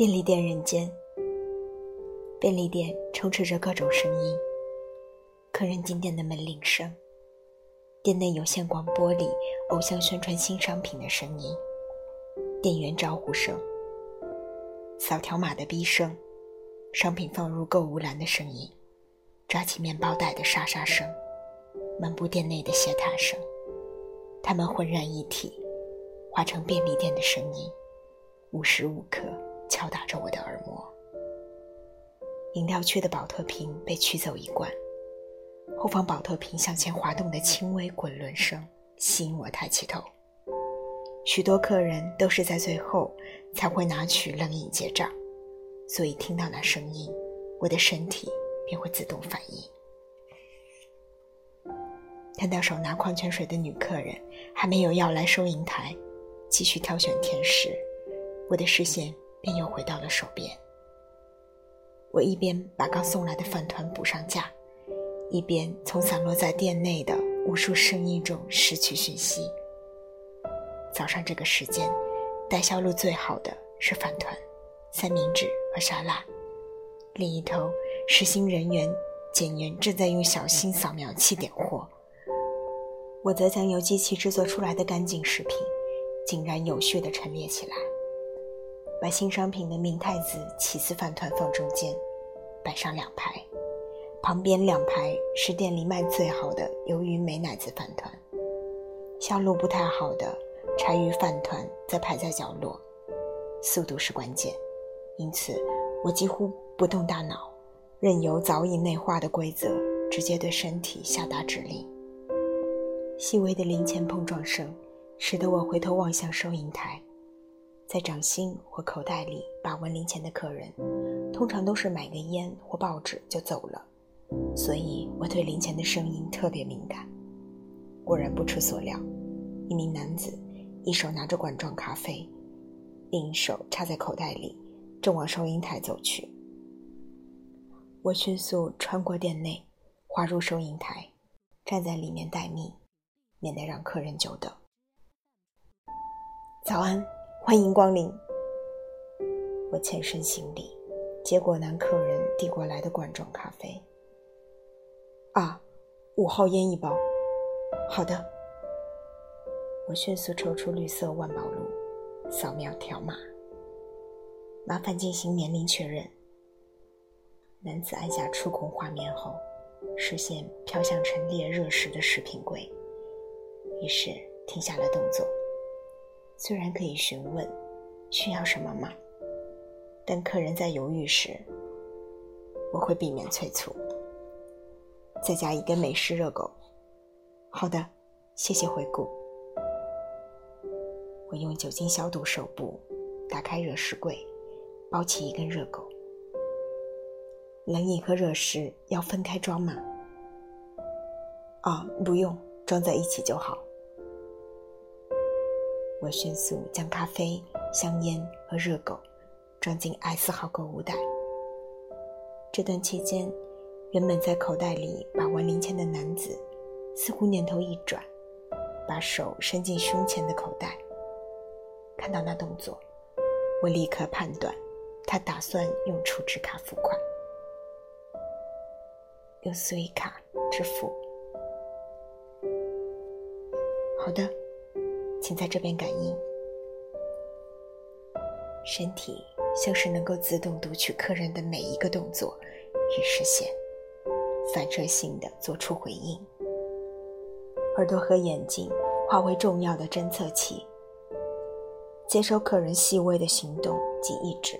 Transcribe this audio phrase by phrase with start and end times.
[0.00, 0.90] 便利店人间。
[2.40, 4.34] 便利店充斥着各种声音：
[5.52, 6.90] 客人进店的门铃声，
[8.02, 9.28] 店内有线广播里
[9.68, 11.54] 偶像宣传新商品的声音，
[12.62, 13.54] 店员招呼声，
[14.98, 16.16] 扫条码的逼声，
[16.94, 18.66] 商品放入购物篮的声音，
[19.48, 21.06] 抓起面包袋的沙沙声，
[22.00, 23.38] 漫步店内的鞋踏声，
[24.42, 25.52] 它们浑然一体，
[26.32, 27.70] 化成便利店的声音，
[28.52, 29.20] 无时无刻
[29.70, 30.86] 敲打着我的耳膜。
[32.54, 34.70] 饮料区的保特瓶被取走一罐，
[35.78, 38.62] 后方保特瓶向前滑动的轻微滚轮声
[38.96, 40.02] 吸引我抬起头。
[41.24, 43.14] 许多客人都是在最后
[43.54, 45.08] 才会拿取冷饮结账，
[45.88, 47.08] 所以听到那声音，
[47.60, 48.28] 我的身体
[48.66, 49.62] 便会自动反应。
[52.36, 54.16] 看到手拿矿泉水的女客人
[54.54, 55.94] 还没有要来收银台，
[56.48, 57.68] 继续挑选甜食，
[58.48, 60.50] 我的视线便又回到了手边。
[62.12, 64.50] 我一边把刚送来的饭团补上架，
[65.30, 69.42] 一边从散落在店内的无数声音中拾取讯息。
[70.92, 71.88] 早上这个时间，
[72.48, 74.36] 带销路最好的是饭团、
[74.92, 76.24] 三明治和沙拉。
[77.14, 77.70] 另一头，
[78.08, 78.92] 实行人员
[79.32, 81.86] 检员正在用小心扫描器点货。
[83.22, 85.56] 我则将由机器制作出来的干净食品，
[86.26, 87.76] 井然有序地陈列起来。
[89.00, 91.94] 把新商品的明太子起司饭团放中间，
[92.62, 93.42] 摆上两排，
[94.22, 98.12] 旁边两排是店里卖最好的鱿鱼美乃滋饭团，
[99.18, 100.36] 销路不太好的
[100.78, 102.78] 柴鱼饭团则排在角落。
[103.62, 104.52] 速度是关键，
[105.16, 105.54] 因此
[106.04, 107.50] 我几乎不动大脑，
[108.00, 109.68] 任由早已内化的规则
[110.10, 111.88] 直接对身体下达指令。
[113.18, 114.74] 细微的零钱碰撞声，
[115.16, 117.02] 使得我回头望向收银台。
[117.92, 120.72] 在掌心或口袋里把玩零钱的客人，
[121.32, 123.84] 通常都是买个烟或报纸就走了，
[124.54, 127.04] 所以我对零钱的声音特别敏感。
[128.04, 128.96] 果然不出所料，
[129.68, 130.38] 一名男子
[130.84, 132.24] 一手拿着管状咖啡，
[133.10, 134.56] 另一手插在口袋里，
[135.02, 136.32] 正往收银台走去。
[138.02, 139.60] 我迅速穿过店内，
[140.06, 141.04] 滑入收银台，
[141.64, 142.72] 站在里面待命，
[143.40, 144.48] 免得让客人久等。
[146.64, 147.04] 早安。
[147.42, 148.12] 欢迎光临。
[149.72, 150.76] 我欠身行礼，
[151.24, 153.82] 接过男客人递过来的罐装咖啡。
[155.32, 155.58] 啊，
[156.16, 156.94] 五号烟一包。
[157.88, 158.22] 好的。
[159.88, 163.14] 我迅速抽出绿色万宝路，扫描条码。
[164.66, 166.04] 麻烦进行年龄确认。
[167.62, 169.32] 男子按下触控画面后，
[169.96, 172.70] 视线飘向陈列热食的食品柜，
[173.80, 174.10] 于是
[174.46, 175.26] 停下了动作。
[176.42, 177.46] 虽然可以询问
[178.10, 178.88] 需要什么吗？
[180.06, 181.38] 但客人在犹豫时，
[182.72, 183.76] 我会避免催促。
[185.22, 186.50] 再加一根美式热狗。
[187.50, 187.84] 好的，
[188.36, 189.06] 谢谢回顾。
[191.28, 192.80] 我用酒精消毒手部，
[193.28, 194.16] 打开热食柜，
[194.90, 195.86] 包起一根热狗。
[197.66, 199.74] 冷饮和热食要分开装吗？
[201.60, 202.34] 啊，不用，
[202.64, 203.62] 装在一起就好。
[206.00, 207.42] 我迅速将咖啡、
[207.74, 208.18] 香烟
[208.48, 208.98] 和热狗
[209.60, 210.94] 装进 S 号购物袋。
[212.50, 213.30] 这段期间，
[213.92, 216.30] 原本在口袋里把玩零钱的男子，
[216.96, 218.02] 似乎念头一转，
[218.88, 220.78] 把手伸进胸前的口袋。
[221.98, 222.80] 看到那动作，
[223.62, 224.54] 我立刻判断，
[225.06, 226.98] 他打算用储值卡付款，
[229.42, 230.18] 用 s u i 卡
[230.50, 230.90] 支付。
[234.02, 234.39] 好的。
[235.30, 236.12] 请在这边感应，
[238.66, 239.24] 身体
[239.54, 242.36] 像是能够自动读取客人的每一个动作
[242.98, 243.46] 与视线，
[244.52, 246.18] 反射性的做出回应。
[247.76, 248.68] 耳朵和眼睛
[249.08, 250.66] 化为重要的侦测器，
[252.08, 254.58] 接收客人细微的行动及意志。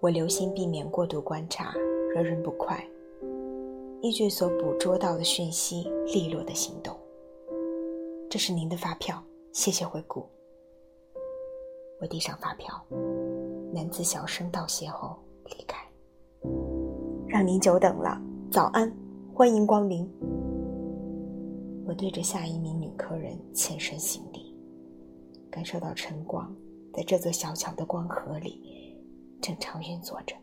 [0.00, 1.72] 我留心避免过度观察，
[2.14, 2.86] 惹人不快，
[4.02, 6.94] 依据所捕捉到的讯息，利落的行动。
[8.28, 9.20] 这是您的发票，
[9.52, 10.28] 谢谢惠顾。
[12.00, 12.82] 我递上发票，
[13.74, 15.78] 男子小声道谢后离开。
[17.28, 18.20] 让您久等了，
[18.50, 18.90] 早安，
[19.34, 20.08] 欢迎光临。
[21.86, 24.56] 我对着下一名女客人欠身行礼，
[25.50, 26.54] 感受到晨光
[26.94, 28.96] 在这座小巧的光盒里
[29.42, 30.36] 正常运作着。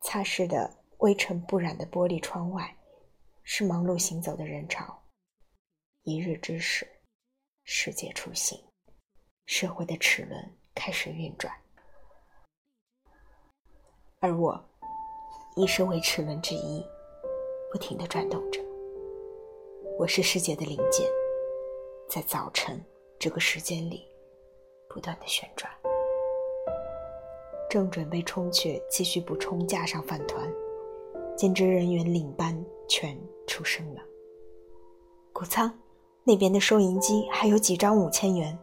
[0.00, 0.68] 擦拭的
[0.98, 2.76] 微尘不染的玻璃窗外，
[3.44, 5.00] 是忙碌行走的人潮。
[6.06, 6.86] 一日之始，
[7.64, 8.62] 世界初醒，
[9.46, 11.50] 社会的齿轮开始运转，
[14.20, 14.62] 而我
[15.56, 16.84] 亦是为齿轮之一，
[17.72, 18.60] 不停的转动着。
[19.98, 21.08] 我是世界的零件，
[22.06, 22.78] 在早晨
[23.18, 24.06] 这个时间里
[24.90, 25.72] 不断的旋转。
[27.70, 30.52] 正准备冲去继续补充架上饭团，
[31.34, 34.02] 兼职人员领班全出声了。
[35.32, 35.76] 谷仓
[36.26, 38.58] 那边的收银机还有几张五千元？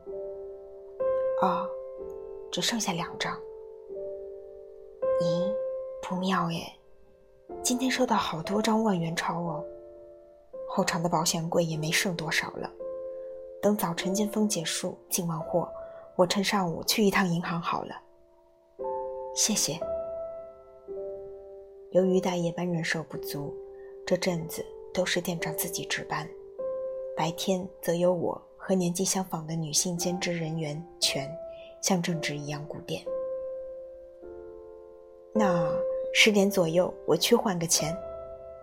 [1.44, 1.70] 哦，
[2.52, 3.32] 只剩下两张。
[5.22, 5.54] 咦，
[6.02, 6.64] 不妙耶！
[7.62, 9.64] 今天收到好多张万元钞哦。
[10.68, 12.68] 后场的保险柜也没剩多少了。
[13.62, 15.70] 等早晨见风结束进完货，
[16.16, 17.94] 我趁上午去一趟银行好了。
[19.36, 19.80] 谢谢。
[21.92, 23.54] 由于大夜班人手不足，
[24.04, 26.28] 这阵子都是店长自己值班，
[27.16, 31.30] 白天则由我和年纪相仿的女性兼职人员全
[31.82, 33.04] 像正直一样古典。
[35.34, 35.70] 那
[36.14, 37.96] 十点左右我去换个钱。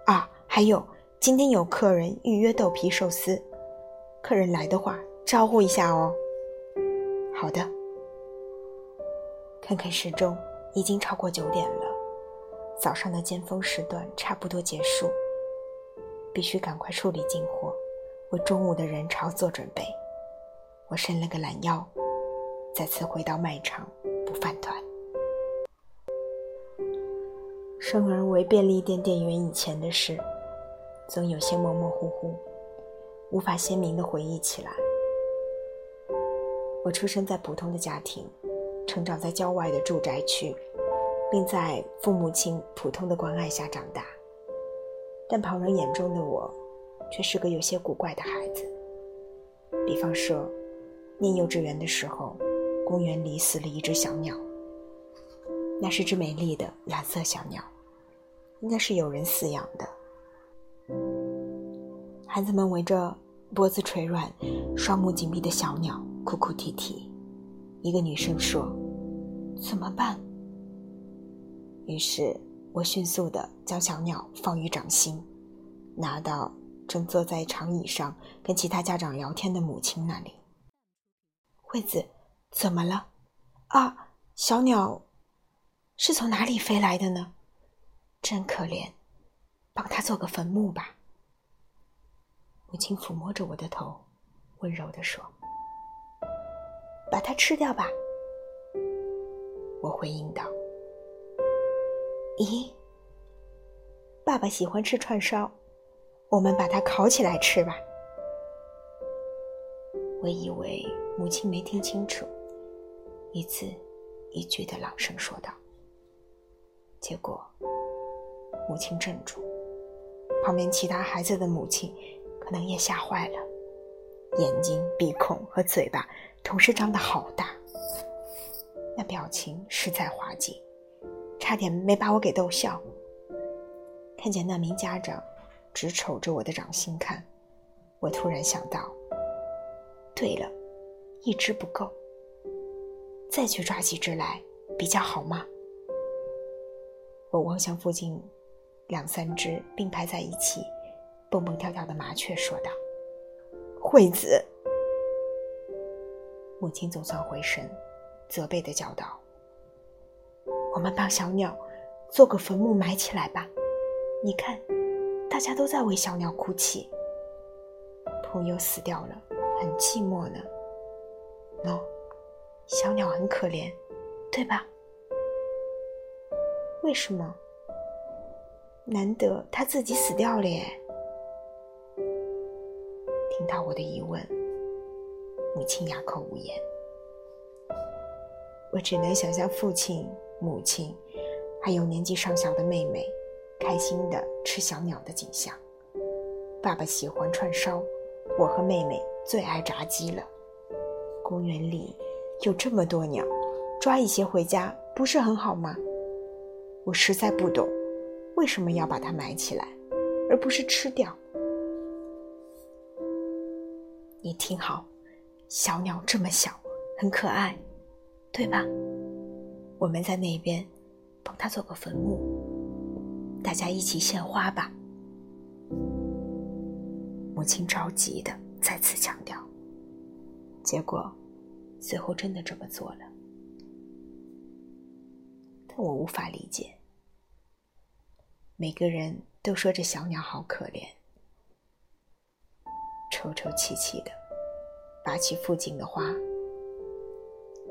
[0.06, 0.84] 啊，还有
[1.20, 3.40] 今天有客人预约豆皮寿司，
[4.22, 6.14] 客人来的话招呼一下哦。
[7.34, 7.60] 好的。
[9.60, 10.36] 看看时钟。
[10.74, 11.86] 已经超过九点了，
[12.78, 15.10] 早上的尖峰时段差不多结束，
[16.32, 17.74] 必须赶快处理进货，
[18.30, 19.82] 为中午的人潮做准备。
[20.88, 21.86] 我伸了个懒腰，
[22.74, 23.86] 再次回到卖场
[24.26, 24.74] 补饭团。
[27.78, 30.18] 生而为便利店店员以前的事，
[31.08, 32.34] 总有些模模糊糊，
[33.30, 34.70] 无法鲜明的回忆起来。
[36.84, 38.28] 我出生在普通的家庭。
[38.86, 40.56] 成长在郊外的住宅区，
[41.30, 44.06] 并在父母亲普通的关爱下长大，
[45.28, 46.50] 但旁人眼中的我，
[47.10, 48.64] 却是个有些古怪的孩子。
[49.86, 50.48] 比方说，
[51.18, 52.36] 念幼稚园的时候，
[52.86, 54.34] 公园里死了一只小鸟，
[55.80, 57.62] 那是只美丽的蓝色小鸟，
[58.60, 59.88] 应该是有人饲养的。
[62.26, 63.16] 孩子们围着
[63.54, 64.30] 脖子垂软、
[64.76, 67.10] 双目紧闭的小鸟哭哭啼啼。
[67.82, 68.70] 一个女生说
[69.60, 70.18] ：“怎么办？”
[71.86, 72.36] 于是
[72.72, 75.18] 我迅速的将小鸟放于掌心，
[75.96, 76.52] 拿到
[76.88, 80.34] 正坐在长椅上跟其他家长聊天的母亲那里。
[81.62, 82.04] 惠子，
[82.50, 83.08] 怎么了？
[83.68, 85.02] 啊，小鸟
[85.96, 87.34] 是从哪里飞来的呢？
[88.22, 88.90] 真可怜，
[89.72, 90.96] 帮它做个坟墓吧。
[92.66, 94.04] 母亲抚摸着我的头，
[94.58, 95.24] 温柔的说。
[97.10, 97.86] 把它吃掉吧，
[99.82, 100.44] 我回应道。
[102.38, 102.70] 咦，
[104.24, 105.50] 爸爸喜欢吃串烧，
[106.30, 107.76] 我们把它烤起来吃吧。
[110.20, 110.84] 我以为
[111.16, 112.26] 母亲没听清楚，
[113.32, 113.66] 一字
[114.30, 115.50] 一句的朗声说道。
[117.00, 117.40] 结果，
[118.68, 119.40] 母亲怔住，
[120.44, 121.94] 旁边其他孩子的母亲
[122.40, 123.38] 可能也吓坏了，
[124.38, 126.06] 眼睛、鼻孔和嘴巴。
[126.44, 127.50] 同时张得好大，
[128.96, 130.62] 那表情实在滑稽，
[131.38, 132.80] 差点没把我给逗笑。
[134.16, 135.22] 看见那名家长
[135.72, 137.24] 直瞅着我的掌心看，
[138.00, 138.90] 我突然想到，
[140.14, 140.50] 对了，
[141.22, 141.90] 一只不够，
[143.30, 144.42] 再去抓几只来
[144.78, 145.44] 比较好吗？
[147.30, 148.20] 我望向附近
[148.88, 150.62] 两三只并排在一起
[151.30, 152.70] 蹦蹦跳跳的麻雀，说道
[153.80, 154.42] ：“惠子。”
[156.58, 157.70] 母亲总算回神，
[158.28, 159.20] 责备的叫道
[160.74, 161.56] ：“我们帮小鸟
[162.10, 163.46] 做个坟墓埋起来吧。
[164.24, 164.58] 你看，
[165.30, 166.88] 大家都在为小鸟哭泣。
[168.24, 169.22] 朋友死掉了，
[169.60, 170.38] 很寂寞呢。
[171.64, 171.80] 喏，
[172.66, 173.72] 小鸟很可怜，
[174.30, 174.66] 对吧？
[176.82, 177.34] 为什么？
[178.84, 180.64] 难得它自己死掉了耶。”
[183.30, 184.20] 听到我的疑问。
[185.56, 186.56] 母亲哑口无言，
[188.72, 190.08] 我只能想象父亲、
[190.38, 190.94] 母亲，
[191.60, 193.04] 还有年纪尚小的妹妹，
[193.60, 195.54] 开心的吃小鸟的景象。
[196.62, 197.82] 爸爸喜欢串烧，
[198.38, 200.22] 我和妹妹最爱炸鸡了。
[201.22, 201.94] 公园里
[202.42, 203.24] 有这么多鸟，
[203.80, 205.76] 抓一些回家不是很好吗？
[206.84, 207.68] 我实在不懂，
[208.36, 209.68] 为什么要把它埋起来，
[210.30, 211.14] 而不是吃掉？
[214.20, 214.84] 你听好。
[215.48, 216.50] 小鸟这么小，
[216.98, 217.56] 很可爱，
[218.30, 218.66] 对吧？
[219.78, 220.62] 我们在那边
[221.22, 222.27] 帮它做个坟墓，
[223.48, 224.70] 大家一起献花吧。
[227.34, 229.42] 母亲着急的再次强调，
[230.62, 231.10] 结果
[231.80, 232.98] 最后真的这么做了。
[235.66, 236.76] 但我无法理解。
[238.56, 240.86] 每个人都说这小鸟好可怜，
[243.10, 244.10] 抽抽泣泣的
[245.02, 246.14] 拔起附近的花，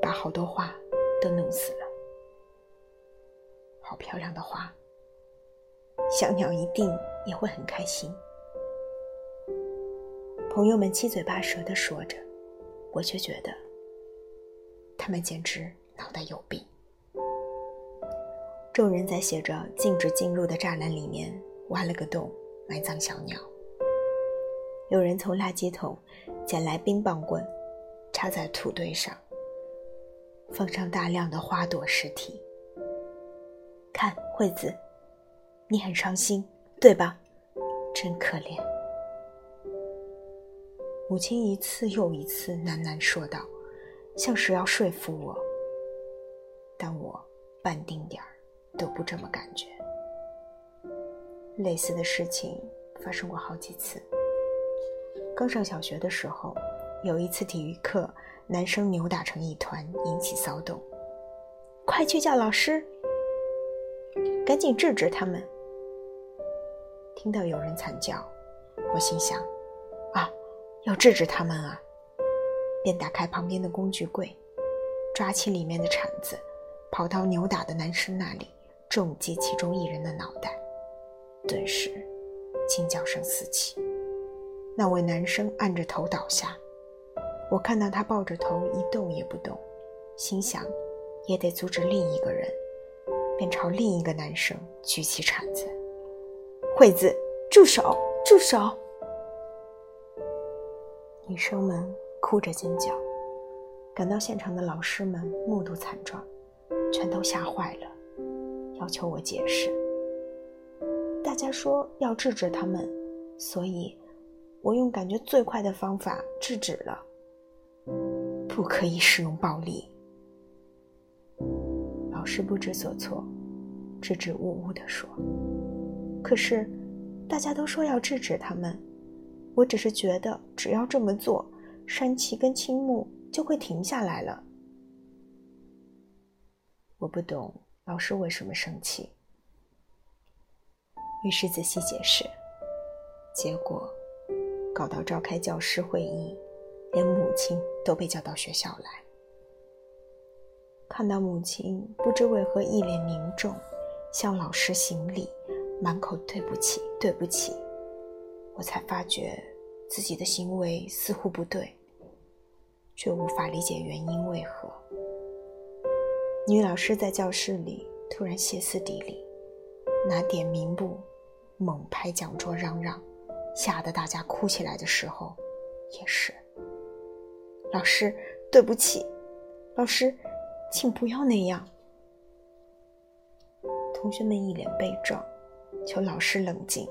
[0.02, 0.74] 把好多花
[1.22, 1.86] 都弄死了。
[3.80, 4.74] 好漂亮的花，
[6.10, 6.90] 小鸟一定
[7.26, 8.10] 也会很开心。
[10.50, 12.16] 朋友们七嘴八舌的说着，
[12.92, 13.52] 我却觉得
[14.96, 16.60] 他们简直脑袋有病。
[18.72, 21.32] 众人在写着“禁止进入”的栅栏里面
[21.68, 22.32] 挖了个洞，
[22.68, 23.38] 埋葬小鸟。
[24.90, 25.96] 有人从垃圾桶
[26.46, 27.44] 捡来冰棒棍，
[28.12, 29.14] 插在土堆上，
[30.52, 32.40] 放上大量的花朵尸体。
[33.92, 34.72] 看，惠子，
[35.68, 36.44] 你很伤心，
[36.80, 37.18] 对吧？
[37.94, 38.58] 真可怜。
[41.10, 43.40] 母亲一次又一次喃喃说道，
[44.16, 45.38] 像是要说服我，
[46.78, 47.18] 但我
[47.62, 48.28] 半丁点儿。
[48.76, 49.66] 都不这么感觉。
[51.56, 52.62] 类似的事情
[53.00, 54.00] 发生过好几次。
[55.36, 56.54] 刚上小学的时候，
[57.02, 58.08] 有一次体育课，
[58.46, 60.80] 男生扭打成一团，引起骚动。
[61.84, 62.84] 快去叫老师，
[64.46, 65.42] 赶紧制止他们！
[67.20, 68.24] 听到有人惨叫，
[68.94, 69.42] 我心想：
[70.14, 70.30] 啊，
[70.84, 71.82] 要制止他们啊！
[72.84, 74.32] 便打开旁边的工具柜，
[75.16, 76.38] 抓起里面的铲子，
[76.92, 78.46] 跑到扭打的男生那里。
[78.88, 80.58] 重击其中一人的脑袋，
[81.46, 81.90] 顿时
[82.68, 83.76] 惊叫声四起。
[84.76, 86.56] 那位男生按着头倒下，
[87.50, 89.58] 我看到他抱着头一动也不动，
[90.16, 90.64] 心想
[91.26, 92.48] 也得阻止另一个人，
[93.36, 95.66] 便朝另一个男生举起铲子
[96.78, 97.12] ：“惠子，
[97.50, 97.98] 住手！
[98.24, 98.56] 住手！”
[101.26, 101.84] 女生们
[102.20, 102.94] 哭着尖叫，
[103.92, 106.24] 赶到现场的老师们目睹惨状，
[106.92, 107.86] 全都吓坏了。
[108.78, 109.72] 要求我解释，
[111.20, 112.88] 大家说要制止他们，
[113.36, 113.98] 所以
[114.62, 116.96] 我用感觉最快的方法制止了。
[118.48, 119.90] 不可以使用暴力。
[122.12, 123.24] 老师不知所措，
[124.00, 125.10] 支支吾吾地说
[126.22, 126.68] ：“可是
[127.28, 128.78] 大家都说要制止他们，
[129.54, 131.44] 我只是觉得只要这么做，
[131.86, 134.42] 山崎跟青木就会停下来了。”
[136.98, 137.54] 我不懂。
[137.84, 139.08] 老师为什么生气？
[141.24, 142.22] 于是仔细解释，
[143.34, 143.88] 结果
[144.74, 146.36] 搞到召开教师会议，
[146.92, 148.90] 连母亲都被叫到学校来。
[150.86, 153.54] 看到母亲不知为何一脸凝重，
[154.12, 155.26] 向老师行礼，
[155.80, 157.52] 满口对不起对不起，
[158.54, 159.42] 我才发觉
[159.88, 161.72] 自己的行为似乎不对，
[162.96, 164.70] 却无法理解原因为何。
[166.48, 169.24] 女老师在教室里突然歇斯底里，
[170.08, 170.98] 拿点名簿
[171.58, 173.00] 猛拍讲桌，嚷嚷，
[173.54, 175.34] 吓得大家哭起来的时候，
[176.00, 176.34] 也是。
[177.72, 178.14] 老师，
[178.50, 179.06] 对不起，
[179.76, 180.12] 老师，
[180.72, 181.68] 请不要那样。
[183.94, 185.22] 同学们一脸悲壮，
[185.88, 186.86] 求老师冷静，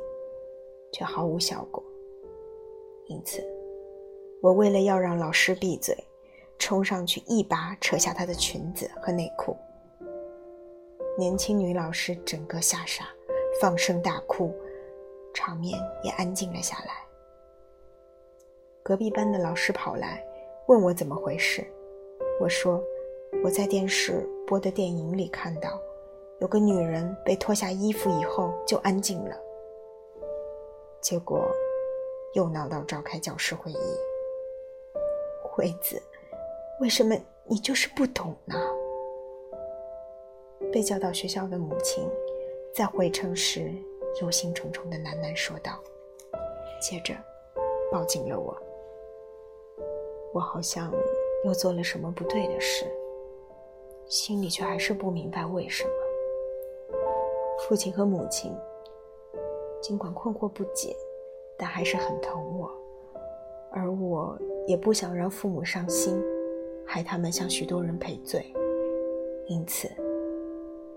[0.92, 1.84] 却毫无效果。
[3.06, 3.46] 因此，
[4.42, 5.96] 我为了要让老师闭嘴。
[6.60, 9.56] 冲上去，一把扯下她的裙子和内裤。
[11.16, 13.08] 年轻女老师整个吓傻，
[13.62, 14.52] 放声大哭，
[15.36, 16.94] 场面也安静了下来。
[18.82, 20.26] 隔壁班的老师跑来
[20.68, 21.64] 问我怎么回事，
[22.42, 22.84] 我说
[23.44, 25.80] 我在电视播的电影里看到，
[26.40, 29.36] 有个女人被脱下衣服以后就安静了。
[31.02, 31.50] 结果
[32.34, 33.78] 又闹到召开教师会议，
[35.44, 36.02] 惠子。
[36.80, 37.16] 为什么
[37.46, 38.56] 你就是不懂呢？
[40.72, 42.08] 被叫到学校的母亲，
[42.74, 43.74] 在回城时
[44.22, 45.80] 忧心忡忡的喃喃说道，
[46.80, 47.16] 接着
[47.92, 48.56] 抱紧了我。
[50.34, 50.94] 我好像
[51.46, 52.86] 又做了什么不对的事，
[54.06, 55.92] 心里却还是不明白为什么。
[57.60, 58.52] 父亲和母亲
[59.82, 60.96] 尽管困惑不解，
[61.58, 62.72] 但还是很疼我，
[63.72, 64.38] 而我
[64.68, 66.22] 也不想让父母伤心。
[66.90, 68.54] 害他们向许多人赔罪，
[69.48, 69.90] 因此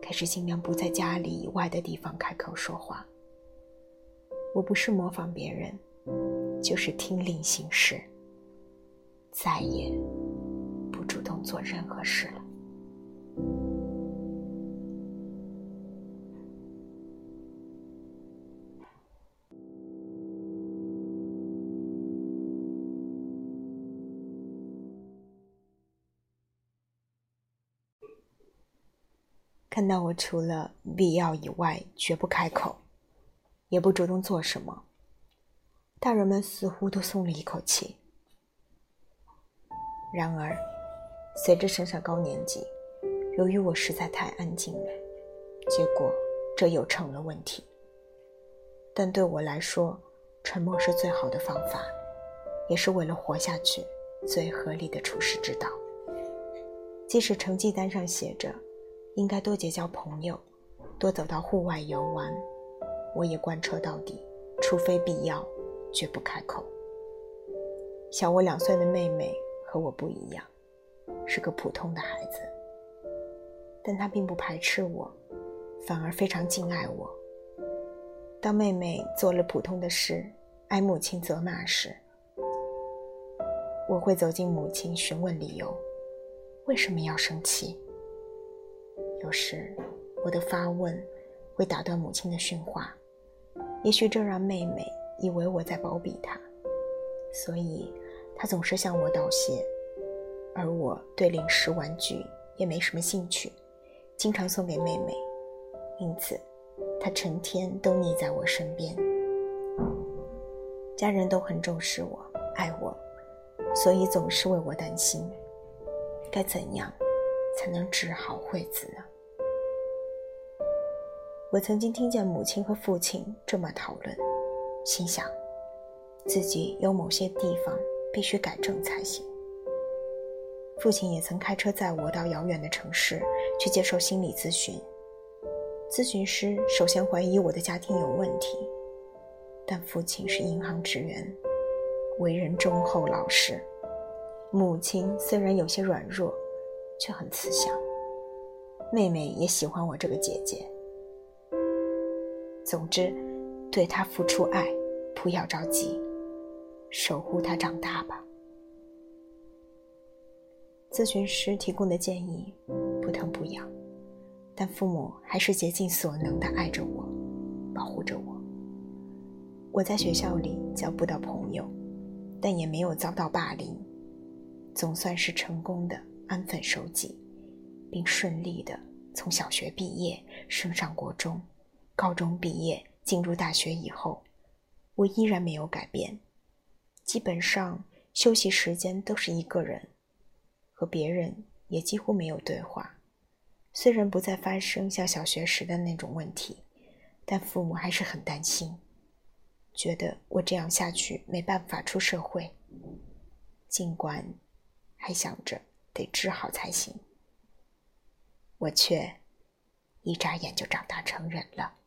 [0.01, 3.05] 开始尽量不在家里以外的地方开口说话。
[4.55, 8.01] 我不是模仿别人，就是听令行事，
[9.33, 9.91] 再也
[10.93, 13.70] 不主动做任何事了。
[29.91, 32.77] 到我除了必要以外绝不开口，
[33.71, 34.85] 也不主动做什么，
[35.99, 37.97] 大人们似乎都松了一口气。
[40.15, 40.57] 然而，
[41.45, 42.65] 随着升上高年级，
[43.37, 44.93] 由于我实在太安静了，
[45.69, 46.09] 结果
[46.57, 47.65] 这又成了问题。
[48.95, 50.01] 但对我来说，
[50.45, 51.85] 沉默是最好的方法，
[52.69, 53.85] 也是为了活下去
[54.25, 55.69] 最合理的处世之道。
[57.09, 58.55] 即使成绩单上写着
[59.17, 60.39] 应该多结交朋友，
[60.99, 62.33] 多走到户外游玩，
[63.15, 64.19] 我也贯彻到底，
[64.63, 65.47] 除非必要，
[65.93, 66.65] 绝不开口。
[68.11, 69.35] 小我两岁的妹妹。
[69.73, 70.45] 和我不一样，
[71.27, 72.41] 是个普通的孩子，
[73.85, 75.09] 但她并不排斥我，
[75.87, 77.09] 反而非常敬爱我。
[78.41, 80.27] 当妹妹做了普通的事，
[80.71, 81.95] 挨母亲责骂时，
[83.89, 85.73] 我会走进母亲询问理由，
[86.65, 87.79] 为什么要生气？
[89.23, 89.75] 有时
[90.25, 91.01] 我的发问
[91.55, 92.95] 会打断母亲的训话，
[93.83, 94.85] 也许这让妹妹
[95.19, 96.41] 以为我在包庇她，
[97.33, 97.93] 所以。
[98.43, 99.63] 她总是向我道谢，
[100.55, 102.25] 而我对零食玩具
[102.57, 103.53] 也没什么兴趣，
[104.17, 105.15] 经常送给妹妹，
[105.99, 106.41] 因此
[106.99, 108.97] 他成天都腻在我身边。
[110.97, 112.19] 家人都很重视我，
[112.55, 112.97] 爱我，
[113.75, 115.31] 所以总是为我担心，
[116.33, 116.91] 该怎样
[117.61, 119.05] 才能治好惠子呢？
[121.53, 124.17] 我曾经听见母亲和父亲这么讨论，
[124.87, 125.27] 心想
[126.25, 127.79] 自己有某些地方。
[128.13, 129.25] 必须改正才行。
[130.81, 133.23] 父亲也曾开车载我到遥远的城市
[133.57, 134.75] 去接受心理咨询。
[135.89, 138.59] 咨询师首先怀疑我的家庭有问题，
[139.65, 141.33] 但父亲是银行职员，
[142.19, 143.63] 为人忠厚老实。
[144.51, 146.35] 母亲虽然有些软弱，
[147.01, 147.75] 却很慈祥。
[148.93, 150.71] 妹妹也喜欢我这个姐姐。
[152.65, 153.13] 总之，
[153.73, 154.67] 对她付出爱，
[155.15, 155.99] 不要着急。
[156.91, 158.25] 守护她长大吧。
[160.91, 162.53] 咨询师提供的建议
[163.01, 163.69] 不疼不痒，
[164.57, 167.09] 但父母还是竭尽所能的爱着我，
[167.73, 168.37] 保护着我。
[169.71, 171.65] 我在学校里交不到朋友，
[172.43, 173.79] 但也没有遭到霸凌，
[174.75, 175.97] 总算是成功的
[176.31, 177.19] 安分守己，
[177.91, 178.79] 并顺利的
[179.13, 181.43] 从小学毕业升上国中，
[181.97, 184.23] 高中毕业进入大学以后，
[184.95, 186.21] 我依然没有改变。
[187.03, 189.89] 基本上休息时间都是一个人，
[190.73, 193.01] 和别人也几乎没有对话。
[193.73, 196.63] 虽然不再发生像小学时的那种问题，
[197.25, 198.79] 但父母还是很担心，
[199.75, 202.49] 觉得我这样下去没办法出社会。
[203.69, 204.33] 尽管
[204.97, 205.61] 还想着
[205.93, 206.95] 得治好才行，
[208.59, 209.21] 我却
[210.03, 211.80] 一眨眼就长大成人了。